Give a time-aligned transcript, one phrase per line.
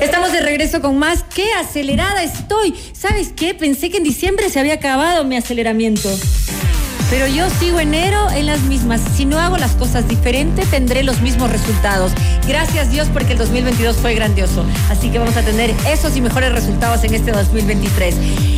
[0.00, 1.24] Estamos de regreso con más.
[1.34, 2.74] ¡Qué acelerada estoy!
[2.92, 3.54] ¿Sabes qué?
[3.54, 6.08] Pensé que en diciembre se había acabado mi aceleramiento.
[7.10, 9.00] Pero yo sigo enero en las mismas.
[9.16, 12.12] Si no hago las cosas diferente, tendré los mismos resultados.
[12.46, 14.64] Gracias Dios porque el 2022 fue grandioso.
[14.90, 18.14] Así que vamos a tener esos y mejores resultados en este 2023.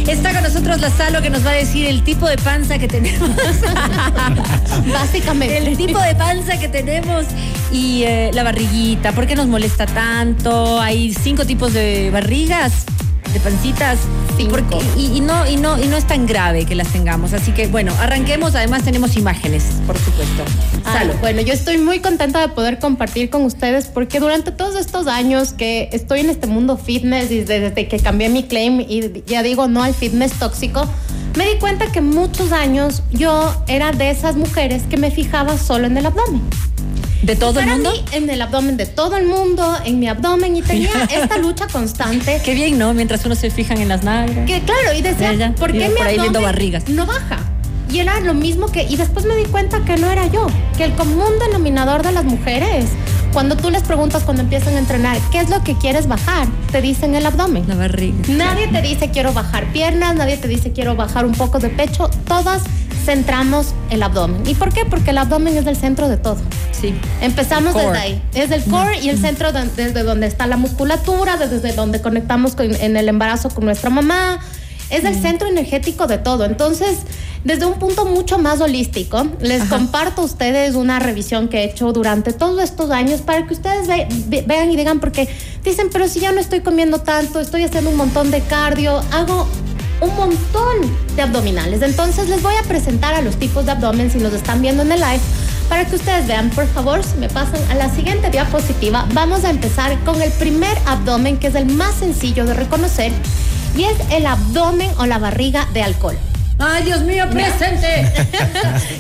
[0.09, 2.89] Está con nosotros la Salo que nos va a decir el tipo de panza que
[2.89, 3.31] tenemos.
[4.93, 5.57] Básicamente.
[5.59, 7.27] El tipo de panza que tenemos
[7.71, 9.13] y eh, la barriguita.
[9.13, 10.81] ¿Por qué nos molesta tanto?
[10.81, 12.87] Hay cinco tipos de barrigas
[13.33, 13.99] de pancitas.
[14.37, 14.51] Cinco.
[14.53, 17.33] Porque- y, y no y no y no es tan grave que las tengamos.
[17.33, 18.55] Así que bueno arranquemos.
[18.55, 19.65] Además tenemos imágenes.
[19.87, 20.45] Por supuesto.
[20.85, 24.77] Ay, Salo bueno, yo estoy muy contenta de poder compartir con ustedes porque durante todos
[24.77, 29.23] estos años que estoy en este mundo fitness y desde que cambié mi claim y
[29.27, 30.87] ya digo no al fitness tóxico,
[31.37, 35.87] me di cuenta que muchos años yo era de esas mujeres que me fijaba solo
[35.87, 36.43] en el abdomen.
[37.23, 40.57] De todo el mundo mí, en el abdomen de todo el mundo, en mi abdomen
[40.57, 44.47] y tenía esta lucha constante qué bien no mientras uno se fijan en las nalgas
[44.47, 45.53] que claro, y decía, ya.
[45.53, 46.89] ¿por qué mi por ahí abdomen barrigas.
[46.89, 47.39] no baja?
[47.93, 50.47] Y era lo mismo que, y después me di cuenta que no era yo,
[50.77, 52.87] que el común denominador de las mujeres,
[53.33, 56.47] cuando tú les preguntas cuando empiezan a entrenar, ¿qué es lo que quieres bajar?
[56.71, 57.65] Te dicen el abdomen.
[57.67, 61.59] la barriga Nadie te dice quiero bajar piernas, nadie te dice quiero bajar un poco
[61.59, 62.63] de pecho, todas
[63.05, 64.47] centramos el abdomen.
[64.47, 64.85] ¿Y por qué?
[64.85, 66.37] Porque el abdomen es el centro de todo.
[66.73, 68.23] sí Empezamos desde ahí.
[68.35, 72.55] Es el core y el centro de- desde donde está la musculatura, desde donde conectamos
[72.55, 74.41] con- en el embarazo con nuestra mamá.
[74.91, 76.45] Es el centro energético de todo.
[76.45, 76.97] Entonces,
[77.45, 79.77] desde un punto mucho más holístico, les Ajá.
[79.77, 83.87] comparto a ustedes una revisión que he hecho durante todos estos años para que ustedes
[83.87, 85.29] ve- ve- vean y digan, porque
[85.65, 89.47] dicen, pero si ya no estoy comiendo tanto, estoy haciendo un montón de cardio, hago
[90.01, 90.77] un montón
[91.15, 91.83] de abdominales.
[91.83, 94.93] Entonces les voy a presentar a los tipos de abdomen si nos están viendo en
[94.93, 95.21] el live
[95.69, 96.51] para que ustedes vean.
[96.51, 100.77] Por favor, si me pasan a la siguiente diapositiva, vamos a empezar con el primer
[100.87, 103.13] abdomen que es el más sencillo de reconocer
[103.77, 106.30] y es el abdomen o la barriga de alcohol.
[106.61, 107.87] Ay Dios mío presente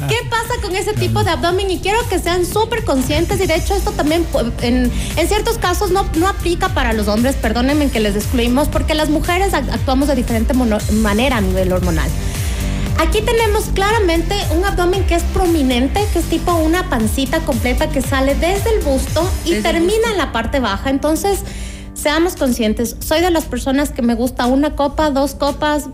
[0.09, 1.71] ¿Qué pasa con ese tipo de abdomen?
[1.71, 5.59] Y quiero que sean súper conscientes y de hecho esto también pu- en, en ciertos
[5.59, 9.71] casos no, no aplica para los hombres, perdónenme que les excluimos, porque las mujeres ac-
[9.73, 12.09] actuamos de diferente mono- manera a nivel hormonal.
[12.99, 18.03] Aquí tenemos claramente un abdomen que es prominente, que es tipo una pancita completa que
[18.03, 20.11] sale desde el busto y Desde termina busto.
[20.11, 20.91] en la parte baja.
[20.91, 21.39] Entonces,
[21.95, 22.97] seamos conscientes.
[23.01, 25.85] Soy de las personas que me gusta una copa, dos copas,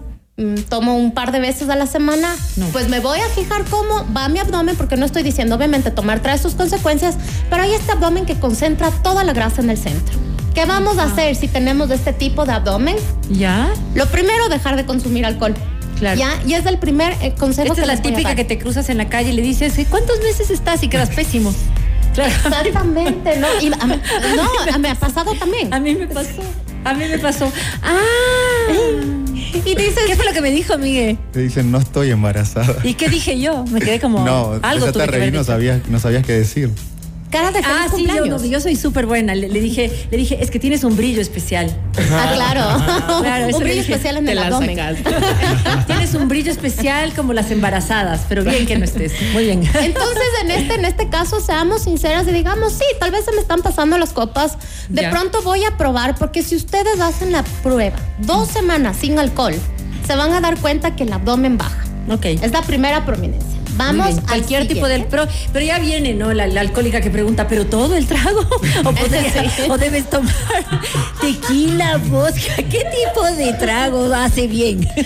[0.68, 2.34] tomo un par de veces a la semana.
[2.56, 2.66] No.
[2.66, 6.20] Pues me voy a fijar cómo va mi abdomen, porque no estoy diciendo, obviamente, tomar
[6.20, 7.16] trae sus consecuencias,
[7.50, 10.18] pero hay este abdomen que concentra toda la grasa en el centro.
[10.54, 12.96] ¿Qué vamos a hacer si tenemos este tipo de abdomen?
[13.30, 15.54] ya Lo primero, dejar de consumir alcohol.
[15.98, 16.18] Claro.
[16.18, 18.90] Ya, y es el primer eh, consejo esta que es la típica que te cruzas
[18.90, 20.82] en la calle y le dices ¿cuántos meses estás?
[20.82, 21.54] y quedas pésimo
[22.12, 23.46] claro Exactamente, ¿no?
[23.62, 24.00] Y a mí-
[24.36, 25.72] no, me ha pasado también.
[25.72, 26.42] a mí me pasó
[26.84, 27.50] a mí me pasó
[27.82, 29.15] ah
[29.66, 31.18] Y dices, ¿Qué fue lo que me dijo, Miguel?
[31.32, 32.76] Te dicen, no estoy embarazada.
[32.84, 33.64] ¿Y qué dije yo?
[33.64, 36.24] Me quedé como no, algo empezaste tuve a que reír, haber no sabías, no sabías
[36.24, 36.70] qué decir.
[37.30, 39.34] Cara de feliz Ah, sí, yo, no, yo soy súper buena.
[39.34, 41.74] Le, le dije, le dije, es que tienes un brillo especial.
[42.12, 43.22] Ah, claro.
[43.22, 44.76] Claro, eso Un brillo dije, especial en el abdomen.
[45.86, 49.12] tienes un brillo especial como las embarazadas, pero bien que no estés.
[49.32, 49.62] Muy bien.
[49.80, 53.40] Entonces, en este, en este caso, seamos sinceras y digamos, sí, tal vez se me
[53.40, 54.56] están pasando las copas.
[54.88, 55.10] De Ya.
[55.10, 59.54] pronto voy a probar, porque si ustedes hacen la prueba dos semanas sin alcohol,
[60.06, 61.82] se van a dar cuenta que el abdomen baja.
[62.10, 62.24] Ok.
[62.26, 63.45] Es la primera prominencia.
[63.76, 65.16] Vamos al cualquier tipo de siguiente.
[65.16, 66.32] pro, pero ya viene, ¿no?
[66.32, 68.40] La, la alcohólica que pregunta, ¿pero todo el trago?
[68.84, 69.62] ¿O, podría- Sí.
[69.68, 70.34] o debes tomar
[71.20, 72.56] tequila, vodka?
[72.56, 74.86] ¿Qué tipo de trago hace bien?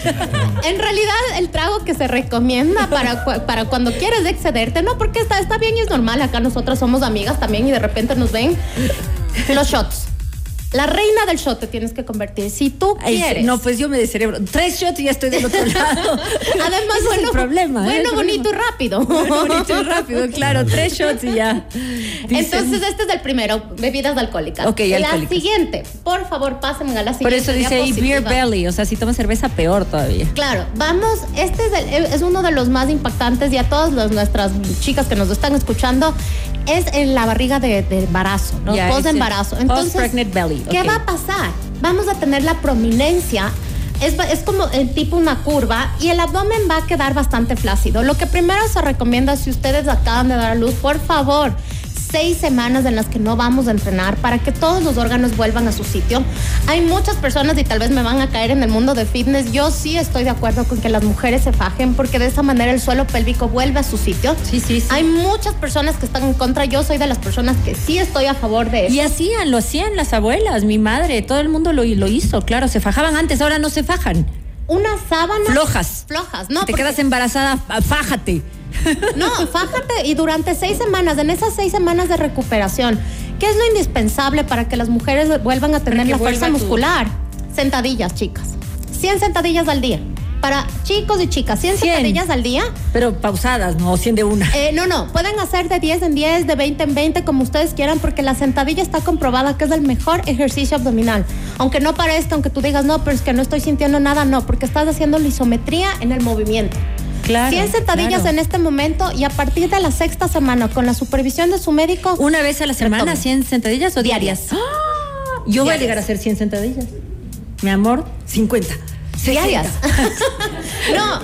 [0.62, 5.38] En realidad, el trago que se recomienda para, para cuando quieres excederte, no, porque está,
[5.38, 6.20] está bien y es normal.
[6.22, 8.56] Acá nosotros somos amigas también y de repente nos ven
[9.54, 10.06] los shots.
[10.72, 12.48] La reina del shot te tienes que convertir.
[12.48, 13.44] Si tú Ay, quieres.
[13.44, 14.38] no, pues yo me descerebro.
[14.50, 16.12] Tres shots y ya estoy del otro lado.
[16.12, 17.80] Además, Ese bueno, es el problema.
[17.80, 17.84] ¿eh?
[18.02, 19.00] bueno, El bonito y rápido.
[19.04, 20.64] Bueno, bonito y rápido, claro.
[20.66, 21.66] Tres shots y ya.
[21.74, 24.66] Dicen- Entonces, este es el primero, bebidas alcohólicas.
[24.66, 25.28] Ok, La alcohólicas.
[25.34, 27.24] siguiente, por favor, pásenme a la siguiente.
[27.24, 28.68] Por eso dice ahí beer belly.
[28.68, 30.28] O sea, si tomas cerveza, peor todavía.
[30.34, 34.12] Claro, vamos, este es, el- es uno de los más impactantes y a todas las-
[34.12, 36.14] nuestras chicas que nos están escuchando,
[36.68, 38.76] es en la barriga de, de embarazo, ¿no?
[38.76, 39.56] Ya, Post embarazo.
[39.58, 41.50] Entonces, post-pregnant belly, ¿qué va a pasar?
[41.80, 43.50] Vamos a tener la prominencia.
[44.00, 48.02] Es, es como el tipo una curva y el abdomen va a quedar bastante flácido.
[48.02, 51.52] Lo que primero se recomienda si ustedes acaban de dar a luz, por favor,
[52.10, 55.68] seis semanas en las que no vamos a entrenar para que todos los órganos vuelvan
[55.68, 56.22] a su sitio.
[56.66, 59.52] Hay muchas personas y tal vez me van a caer en el mundo de fitness.
[59.52, 62.72] Yo sí estoy de acuerdo con que las mujeres se fajen porque de esa manera
[62.72, 64.34] el suelo pélvico vuelve a su sitio.
[64.42, 64.86] Sí, sí, sí.
[64.90, 66.64] Hay muchas personas que están en contra.
[66.64, 68.94] Yo soy de las personas que sí estoy a favor de eso.
[68.94, 72.68] Y hacían, lo hacían las abuelas, mi madre, todo el mundo lo, lo hizo, claro,
[72.68, 74.26] se fajaban antes, ahora no se fajan.
[74.66, 75.44] Una sábana.
[75.46, 76.04] Flojas.
[76.06, 76.60] Flojas, no.
[76.60, 78.42] Si te porque- quedas embarazada, fájate.
[79.16, 82.98] No, fájate y durante seis semanas, en esas seis semanas de recuperación,
[83.38, 87.06] ¿qué es lo indispensable para que las mujeres vuelvan a tener la fuerza tu- muscular?
[87.54, 88.48] Sentadillas, chicas.
[88.98, 90.00] 100 sentadillas al día.
[90.40, 91.94] Para chicos y chicas, 100, 100.
[91.96, 92.62] sentadillas al día.
[92.94, 94.50] Pero pausadas, no 100 de una.
[94.56, 97.74] Eh, no, no, pueden hacer de 10 en 10, de 20 en 20, como ustedes
[97.74, 101.26] quieran, porque la sentadilla está comprobada que es el mejor ejercicio abdominal.
[101.58, 104.46] Aunque no parezca, aunque tú digas, no, pero es que no estoy sintiendo nada, no,
[104.46, 106.74] porque estás haciendo la isometría en el movimiento.
[107.30, 107.50] Claro.
[107.56, 108.28] 100 sentadillas claro.
[108.30, 111.70] en este momento y a partir de la sexta semana, con la supervisión de su
[111.70, 113.16] médico, ¿Una vez a la semana, Retome.
[113.22, 114.50] 100 sentadillas o diarias?
[114.50, 114.62] Diarias.
[114.66, 115.42] ¡Ah!
[115.46, 115.80] Yo voy a Diarias.
[115.80, 116.86] llegar a hacer 100 sentadillas.
[117.62, 118.74] Mi amor, 50.
[119.24, 119.46] 60.
[119.48, 119.72] diarias.
[120.96, 121.20] no,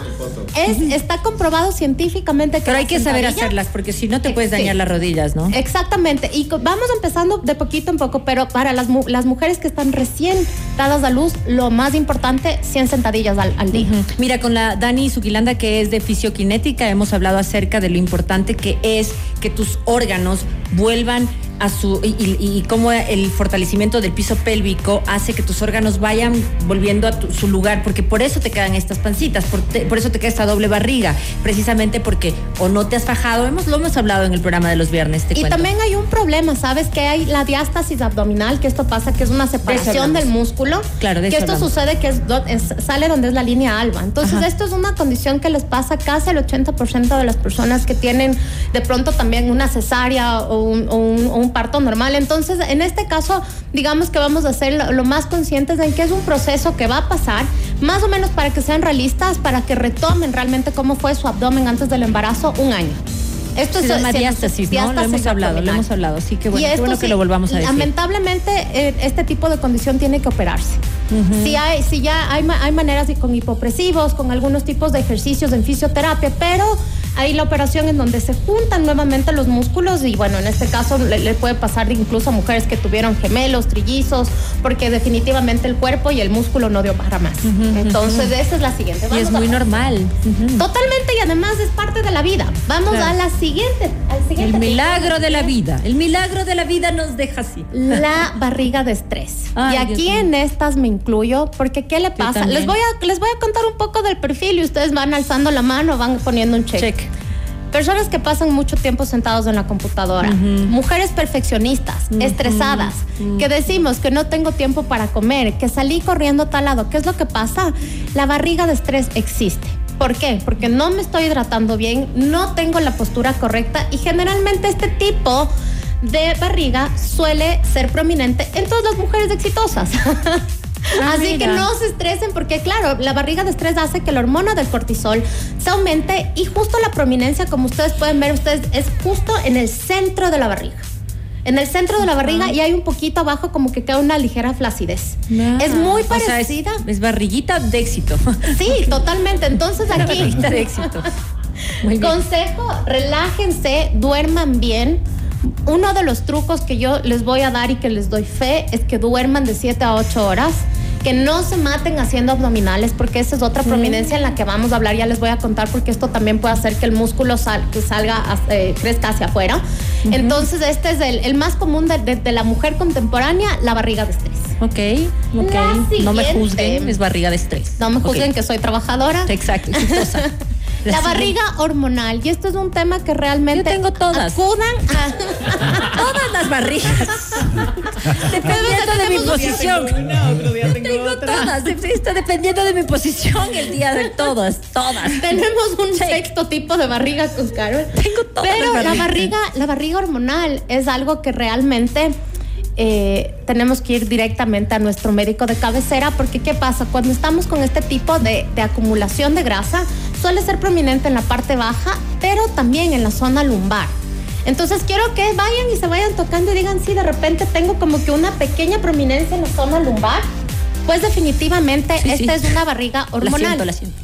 [0.57, 4.33] es, está comprobado científicamente que Pero hay que saber hacerlas porque si no te Eh,
[4.33, 4.57] puedes sí.
[4.57, 5.49] dañar las rodillas, ¿no?
[5.55, 9.67] Exactamente, y vamos empezando de poquito en poco, pero para las, mu- las mujeres que
[9.69, 10.37] están recién
[10.77, 13.87] dadas a luz, lo más importante, 100 sentadillas al, al día.
[14.19, 18.55] Mira, con la Dani Suquilanda, que es de fisioquinética, hemos hablado acerca de lo importante
[18.55, 20.41] que es que tus órganos
[20.73, 21.29] vuelvan
[21.59, 22.01] a su.
[22.03, 26.35] y, y- y cómo el fortalecimiento del piso pélvico hace que tus órganos vayan
[26.67, 29.99] volviendo a tu- su lugar, porque por eso te quedan estas pancitas, por, te- por
[29.99, 33.77] eso te queda esta doble barriga, precisamente porque o no te has fajado, hemos, lo
[33.77, 35.57] hemos hablado en el programa de los viernes, te Y cuento.
[35.57, 36.89] también hay un problema, ¿sabes?
[36.89, 40.81] Que hay la diástasis abdominal, que esto pasa, que es una separación del músculo.
[41.01, 41.73] Claro, de Que esto hablamos.
[41.73, 44.01] sucede que es do- es- sale donde es la línea alba.
[44.03, 44.47] Entonces, Ajá.
[44.47, 48.37] esto es una condición que les pasa casi al 80% de las personas que tienen
[48.73, 52.15] de pronto también una cesárea o un, o un- o un parto normal.
[52.15, 56.03] Entonces, en este caso, digamos que vamos a ser lo, lo más conscientes de que
[56.03, 57.45] es un proceso que va a pasar,
[57.81, 61.69] más o menos para que sean realistas, para que retomen realmente cómo fue su abdomen
[61.69, 62.93] antes del embarazo, un año.
[63.57, 64.93] Esto Se es llama diástasis, ¿no?
[64.93, 66.21] Lo hemos hablado, lo hemos hablado.
[66.21, 67.71] Sí, qué bueno, qué bueno que lo volvamos a decir.
[67.71, 70.75] Lamentablemente, eh, este tipo de condición tiene que operarse.
[71.43, 75.53] si, hay, si ya hay, hay maneras y con hipopresivos, con algunos tipos de ejercicios
[75.53, 76.65] en fisioterapia, pero
[77.17, 80.99] hay la operación en donde se juntan nuevamente los músculos y bueno, en este caso
[80.99, 84.29] le, le puede pasar incluso a mujeres que tuvieron gemelos, trillizos,
[84.63, 87.37] porque definitivamente el cuerpo y el músculo no dio para más.
[87.77, 89.07] Entonces, esa es la siguiente.
[89.07, 90.07] Y Vamos es a- muy normal.
[90.59, 92.47] Totalmente y además es parte de la vida.
[92.69, 93.07] Vamos Claro.
[93.07, 93.91] a la siguiente.
[94.11, 95.81] Al siguiente El milagro de la vida.
[95.85, 97.65] El milagro de la vida nos deja así.
[97.73, 99.47] La barriga de estrés.
[99.55, 102.45] Ay, y aquí en estas me incluyo, porque ¿qué le pasa?
[102.47, 105.51] Les voy, a, les voy a contar un poco del perfil y ustedes van alzando
[105.51, 106.81] la mano, van poniendo un check.
[106.81, 107.06] Check.
[107.77, 112.95] Personas que pasan mucho tiempo sentados en la computadora, mujeres perfeccionistas, estresadas,
[113.39, 116.89] que decimos que no tengo tiempo para comer, que salí corriendo a tal lado.
[116.89, 117.75] ¿Qué es lo que pasa?
[118.15, 119.69] La barriga de estrés existe.
[119.99, 120.41] ¿Por qué?
[120.43, 125.47] Porque no me estoy hidratando bien, no tengo la postura correcta y generalmente este tipo
[126.01, 129.91] de barriga suele ser prominente en todas las mujeres exitosas.
[131.03, 134.21] Ah, Así que no se estresen porque claro, la barriga de estrés hace que la
[134.21, 135.23] hormona del cortisol
[135.63, 139.69] se aumente y justo la prominencia, como ustedes pueden ver, ustedes es justo en el
[139.69, 140.77] centro de la barriga.
[141.45, 144.19] En el centro de la barriga y hay un poquito abajo como que queda una
[144.19, 145.17] ligera flacidez.
[145.31, 146.73] es muy O sea, es- parecida.
[146.89, 148.17] es, barriguita de éxito.
[148.59, 149.47] Sí, totalmente.
[149.47, 151.03] Entonces aquí barriguita de éxito.
[151.85, 152.03] Muy bien.
[152.13, 155.01] Consejo, relájense, duerman bien.
[155.67, 158.67] Uno de los trucos que yo les voy a dar y que les doy fe
[158.73, 160.53] es que duerman de 7 a 8 horas,
[161.07, 164.73] que no se maten haciendo abdominales, porque esa es otra prominencia en la que vamos
[164.73, 167.37] a hablar, ya les voy a contar, porque esto también puede hacer que el músculo
[167.37, 169.63] sal- que salga, eh, crezca hacia afuera.
[170.11, 174.05] Entonces, este es el, el más común de, de- de la mujer contemporánea, la barriga
[174.05, 174.37] de estrés.
[174.61, 175.07] Ok,
[175.39, 176.01] ok.
[176.03, 177.75] No me juzguen, es barriga de estrés.
[177.79, 179.27] No me juzguen que soy trabajadora.
[179.29, 180.23] Exacto, exitosa.
[180.87, 184.33] La barriga hormonal, y esto es un tema que realmente Yo tengo todas.
[184.33, 185.13] acudan a
[185.97, 186.93] Todas las barrigas.
[188.33, 189.87] dependiendo de mi posición.
[189.95, 191.35] Una, otro día tengo, Tengo otra.
[191.35, 191.67] todas.
[191.67, 194.61] Está dependiendo de mi posición el día de todas.
[194.73, 195.11] Todas.
[195.21, 197.87] tenemos un sexto tipo de barriga con Carol.
[197.95, 202.13] Tengo todas Pero las la barriga, la barriga hormonal es algo que realmente
[202.79, 206.87] eh, tenemos que ir directamente a nuestro médico de cabecera porque ¿qué pasa?
[206.93, 209.85] Cuando estamos con este tipo de, de acumulación de grasa,
[210.27, 213.87] suele ser prominente en la parte baja, pero también en la zona lumbar.
[214.45, 218.05] Entonces quiero que vayan y se vayan tocando y digan si de repente tengo como
[218.05, 220.21] que una pequeña prominencia en la zona lumbar.
[220.85, 222.45] Pues definitivamente Sí, esta sí.
[222.45, 223.39] es una barriga La hormonal.
[223.41, 223.97] siento, la siento.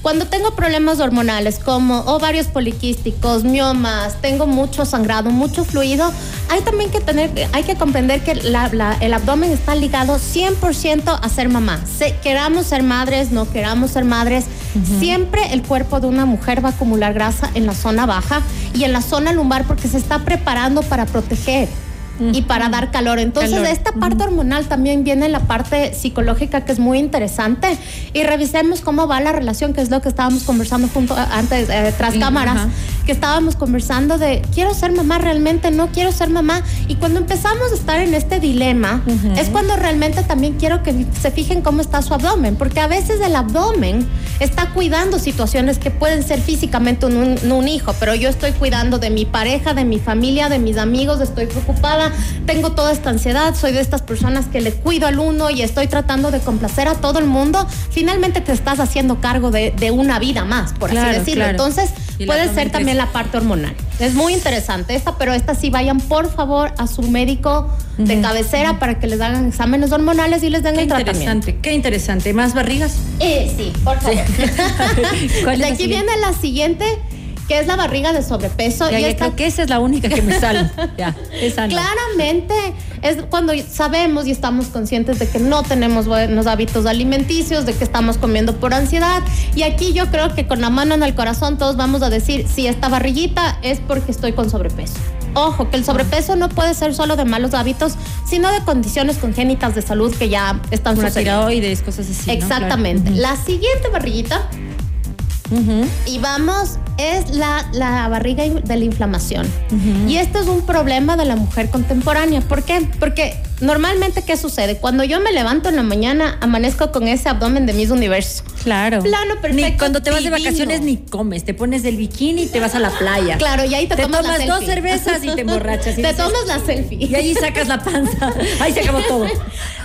[0.00, 6.10] Cuando tengo problemas hormonales como ovarios poliquísticos, miomas, tengo mucho sangrado, mucho fluido,
[6.48, 11.18] hay también que tener, hay que comprender que la- la- el abdomen está ligado 100%
[11.22, 11.80] a ser mamá.
[11.98, 14.44] Se- queramos ser madres, no queramos ser madres,
[15.00, 18.42] siempre el cuerpo de una mujer va a acumular grasa en la zona baja
[18.74, 21.68] y en la zona lumbar porque se está preparando para proteger.
[22.32, 23.18] Y para dar calor.
[23.18, 23.66] Entonces, Calor.
[23.68, 27.76] esta parte hormonal también viene en la parte psicológica que es muy interesante.
[28.12, 31.92] Y revisemos cómo va la relación, que es lo que estábamos conversando junto antes, eh,
[31.96, 32.68] tras Sí, cámaras, ajá.
[33.04, 36.62] que estábamos conversando de quiero ser mamá realmente, no quiero ser mamá.
[36.88, 39.02] Y cuando empezamos a estar en este dilema,
[39.36, 43.20] es cuando realmente también quiero que se fijen cómo está su abdomen, porque a veces
[43.20, 44.06] el abdomen
[44.40, 48.98] está cuidando situaciones que pueden ser físicamente un, un- un hijo, pero yo estoy cuidando
[48.98, 52.05] de mi pareja, de mi familia, de mis amigos, estoy preocupada,
[52.46, 55.86] tengo toda esta ansiedad, soy de estas personas que le cuido al uno y estoy
[55.86, 57.66] tratando de complacer a todo el mundo.
[57.90, 61.44] Finalmente te estás haciendo cargo de, de una vida más, por Claro, así decirlo.
[61.44, 61.50] claro.
[61.52, 61.90] Entonces,
[62.26, 63.74] puede ser también la parte hormonal.
[63.98, 68.78] Es muy interesante esta, pero esta sí vayan por favor a su médico de cabecera
[68.78, 71.22] para que les hagan exámenes hormonales y les den Qué el tratamiento.
[71.22, 72.32] interesante, qué interesante.
[72.34, 72.96] ¿Más barrigas?
[73.20, 74.18] Eh, sí, por favor.
[75.44, 76.84] ¿Cuál es de aquí viene la siguiente,
[77.48, 78.90] que es la barriga de sobrepeso.
[78.90, 80.70] Ya, y ya esta creo que esa es la única que me sale.
[80.98, 81.74] ya, esa no.
[81.74, 82.54] Claramente
[83.02, 87.84] es cuando sabemos y estamos conscientes de que no tenemos buenos hábitos alimenticios, de que
[87.84, 89.22] estamos comiendo por ansiedad.
[89.54, 92.46] Y aquí yo creo que con la mano en el corazón todos vamos a decir,
[92.48, 94.94] si esta barriguita es porque estoy con sobrepeso.
[95.34, 99.74] Ojo, que el sobrepeso no puede ser solo de malos hábitos, sino de condiciones congénitas
[99.74, 101.46] de salud que ya están sucediendo.
[101.46, 102.26] tiroides, cosas así.
[102.26, 102.32] ¿no?
[102.32, 103.12] Exactamente.
[103.12, 103.20] Claro.
[103.20, 104.48] La siguiente barriguita
[106.06, 109.46] y vamos, es la, la barriga de la inflamación.
[110.08, 112.40] Y este es un problema de la mujer contemporánea.
[112.40, 112.88] ¿Por qué?
[112.98, 114.76] Porque normalmente, ¿qué sucede?
[114.78, 118.44] Cuando yo me levanto en la mañana, amanezco con ese abdomen de mis universo.
[118.62, 119.00] Claro.
[119.02, 122.46] Plano Ni perfecto, cuando te vas de vacaciones ni comes, te pones del bikini y
[122.46, 123.38] te vas a la playa.
[123.38, 124.66] Claro, y ahí te, Te tomas, la dos selfie.
[124.66, 125.98] cervezas y te emborrachas.
[125.98, 126.98] y te dices- tomas la selfie.
[127.06, 128.32] Y ahí sacas la panza.
[128.60, 129.26] Ahí se acabó todo.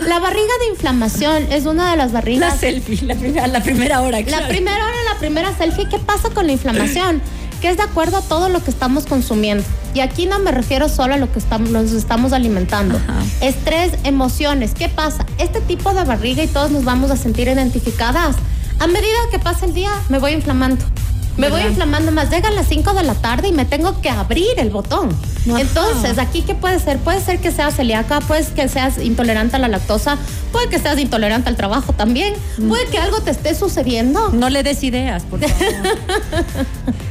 [0.07, 4.01] La barriga de inflamación es una de las La barrigas selfie, la primera, la primera
[4.01, 4.19] hora.
[4.21, 7.21] La primera hora, la primera selfie, ¿qué pasa con la inflamación?
[7.61, 9.63] Que es de acuerdo a todo lo que estamos consumiendo.
[9.93, 12.97] Y aquí no me refiero solo a lo que estamos, nos estamos alimentando.
[12.97, 13.23] Ajá.
[13.41, 14.73] Estrés, emociones.
[14.73, 15.25] ¿Qué pasa?
[15.37, 18.35] Este tipo de barriga y todos nos vamos a sentir identificadas.
[18.79, 20.83] A medida que pasa el día, me voy inflamando.
[21.37, 22.29] Me voy inflamando más.
[22.29, 25.09] Llegan las 5 de la tarde y me tengo que abrir el botón.
[25.45, 26.97] Entonces, aquí, ¿qué puede ser?
[26.99, 30.17] Puede ser que seas celíaca, puede que seas intolerante a la lactosa,
[30.51, 32.67] puede que seas intolerante al trabajo también, Mm.
[32.69, 34.29] puede que algo te esté sucediendo.
[34.29, 35.55] No le des ideas, por favor.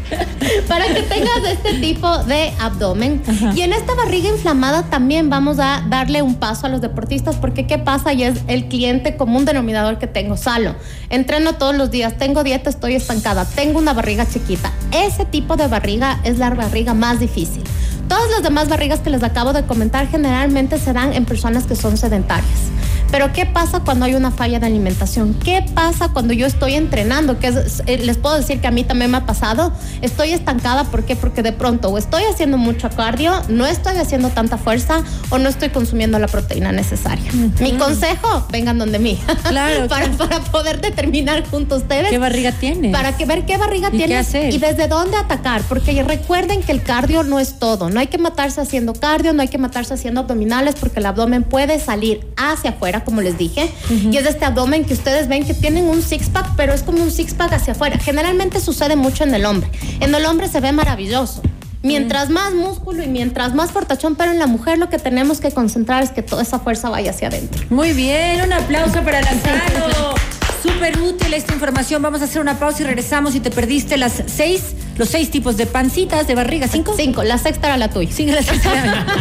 [0.68, 3.22] para que tengas este tipo de abdomen.
[3.26, 3.52] Ajá.
[3.54, 7.66] Y en esta barriga inflamada también vamos a darle un paso a los deportistas porque
[7.66, 10.74] qué pasa y es el cliente común denominador que tengo, Salo.
[11.10, 14.72] Entreno todos los días, tengo dieta, estoy estancada, tengo una barriga chiquita.
[14.92, 17.62] Ese tipo de barriga es la barriga más difícil.
[18.10, 21.76] Todas las demás barrigas que les acabo de comentar generalmente se dan en personas que
[21.76, 22.72] son sedentarias.
[23.10, 25.34] Pero ¿qué pasa cuando hay una falla de alimentación?
[25.34, 27.38] ¿Qué pasa cuando yo estoy entrenando?
[27.38, 29.72] Que es- eh, les puedo decir que a mí también me ha pasado.
[30.00, 31.16] Estoy estancada, ¿por qué?
[31.16, 35.48] Porque de pronto o estoy haciendo mucho cardio, no estoy haciendo tanta fuerza o no
[35.48, 37.30] estoy consumiendo la proteína necesaria.
[37.60, 39.18] Mi consejo, vengan donde mí.
[39.50, 40.08] Claro, para,
[40.52, 42.92] poder determinar junto a ustedes ¿Qué barriga tienes?
[42.92, 44.52] para que ver qué barriga ¿Y qué hacer?
[44.54, 48.18] y desde dónde atacar, porque recuerden que el cardio no es todo, no hay que
[48.18, 52.70] matarse haciendo cardio, no hay que matarse haciendo abdominales porque el abdomen puede salir hacia
[52.70, 56.28] afuera, como les dije, y es este abdomen que ustedes ven que tienen un six
[56.28, 57.98] pack, pero es como un six pack hacia afuera.
[57.98, 59.70] Generalmente sucede mucho en el hombre.
[60.00, 61.42] En el hombre se ve maravilloso.
[61.82, 65.50] Mientras más músculo y mientras más fortachón, pero en la mujer lo que tenemos que
[65.50, 67.64] concentrar es que toda esa fuerza vaya hacia adentro.
[67.70, 70.14] Muy bien, un aplauso para Lanzaro.
[70.62, 72.02] Súper útil esta información.
[72.02, 73.32] Vamos a hacer una pausa y regresamos.
[73.32, 76.92] Si te perdiste las seis, los seis tipos de pancitas, de barriga, cinco.
[76.94, 78.12] Cinco, la sexta era la tuya.
[78.12, 78.60] Sí, gracias.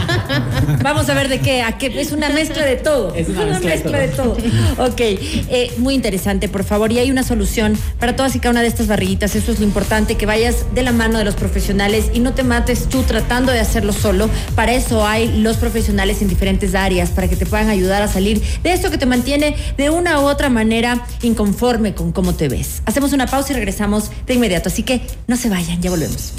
[0.83, 2.01] Vamos a ver de qué, a qué.
[2.01, 3.15] Es una mezcla de todo.
[3.15, 4.35] Es una mezcla de de todo.
[4.77, 6.91] Ok, eh, muy interesante, por favor.
[6.91, 9.37] Y hay una solución para todas y cada una de estas barriguitas.
[9.37, 12.43] Eso es lo importante, que vayas de la mano de los profesionales y no te
[12.43, 14.29] mates tú tratando de hacerlo solo.
[14.55, 18.41] Para eso hay los profesionales en diferentes áreas, para que te puedan ayudar a salir
[18.63, 22.81] de esto que te mantiene de una u otra manera inconforme con cómo te ves.
[22.85, 24.67] Hacemos una pausa y regresamos de inmediato.
[24.67, 26.33] Así que no se vayan, ya volvemos.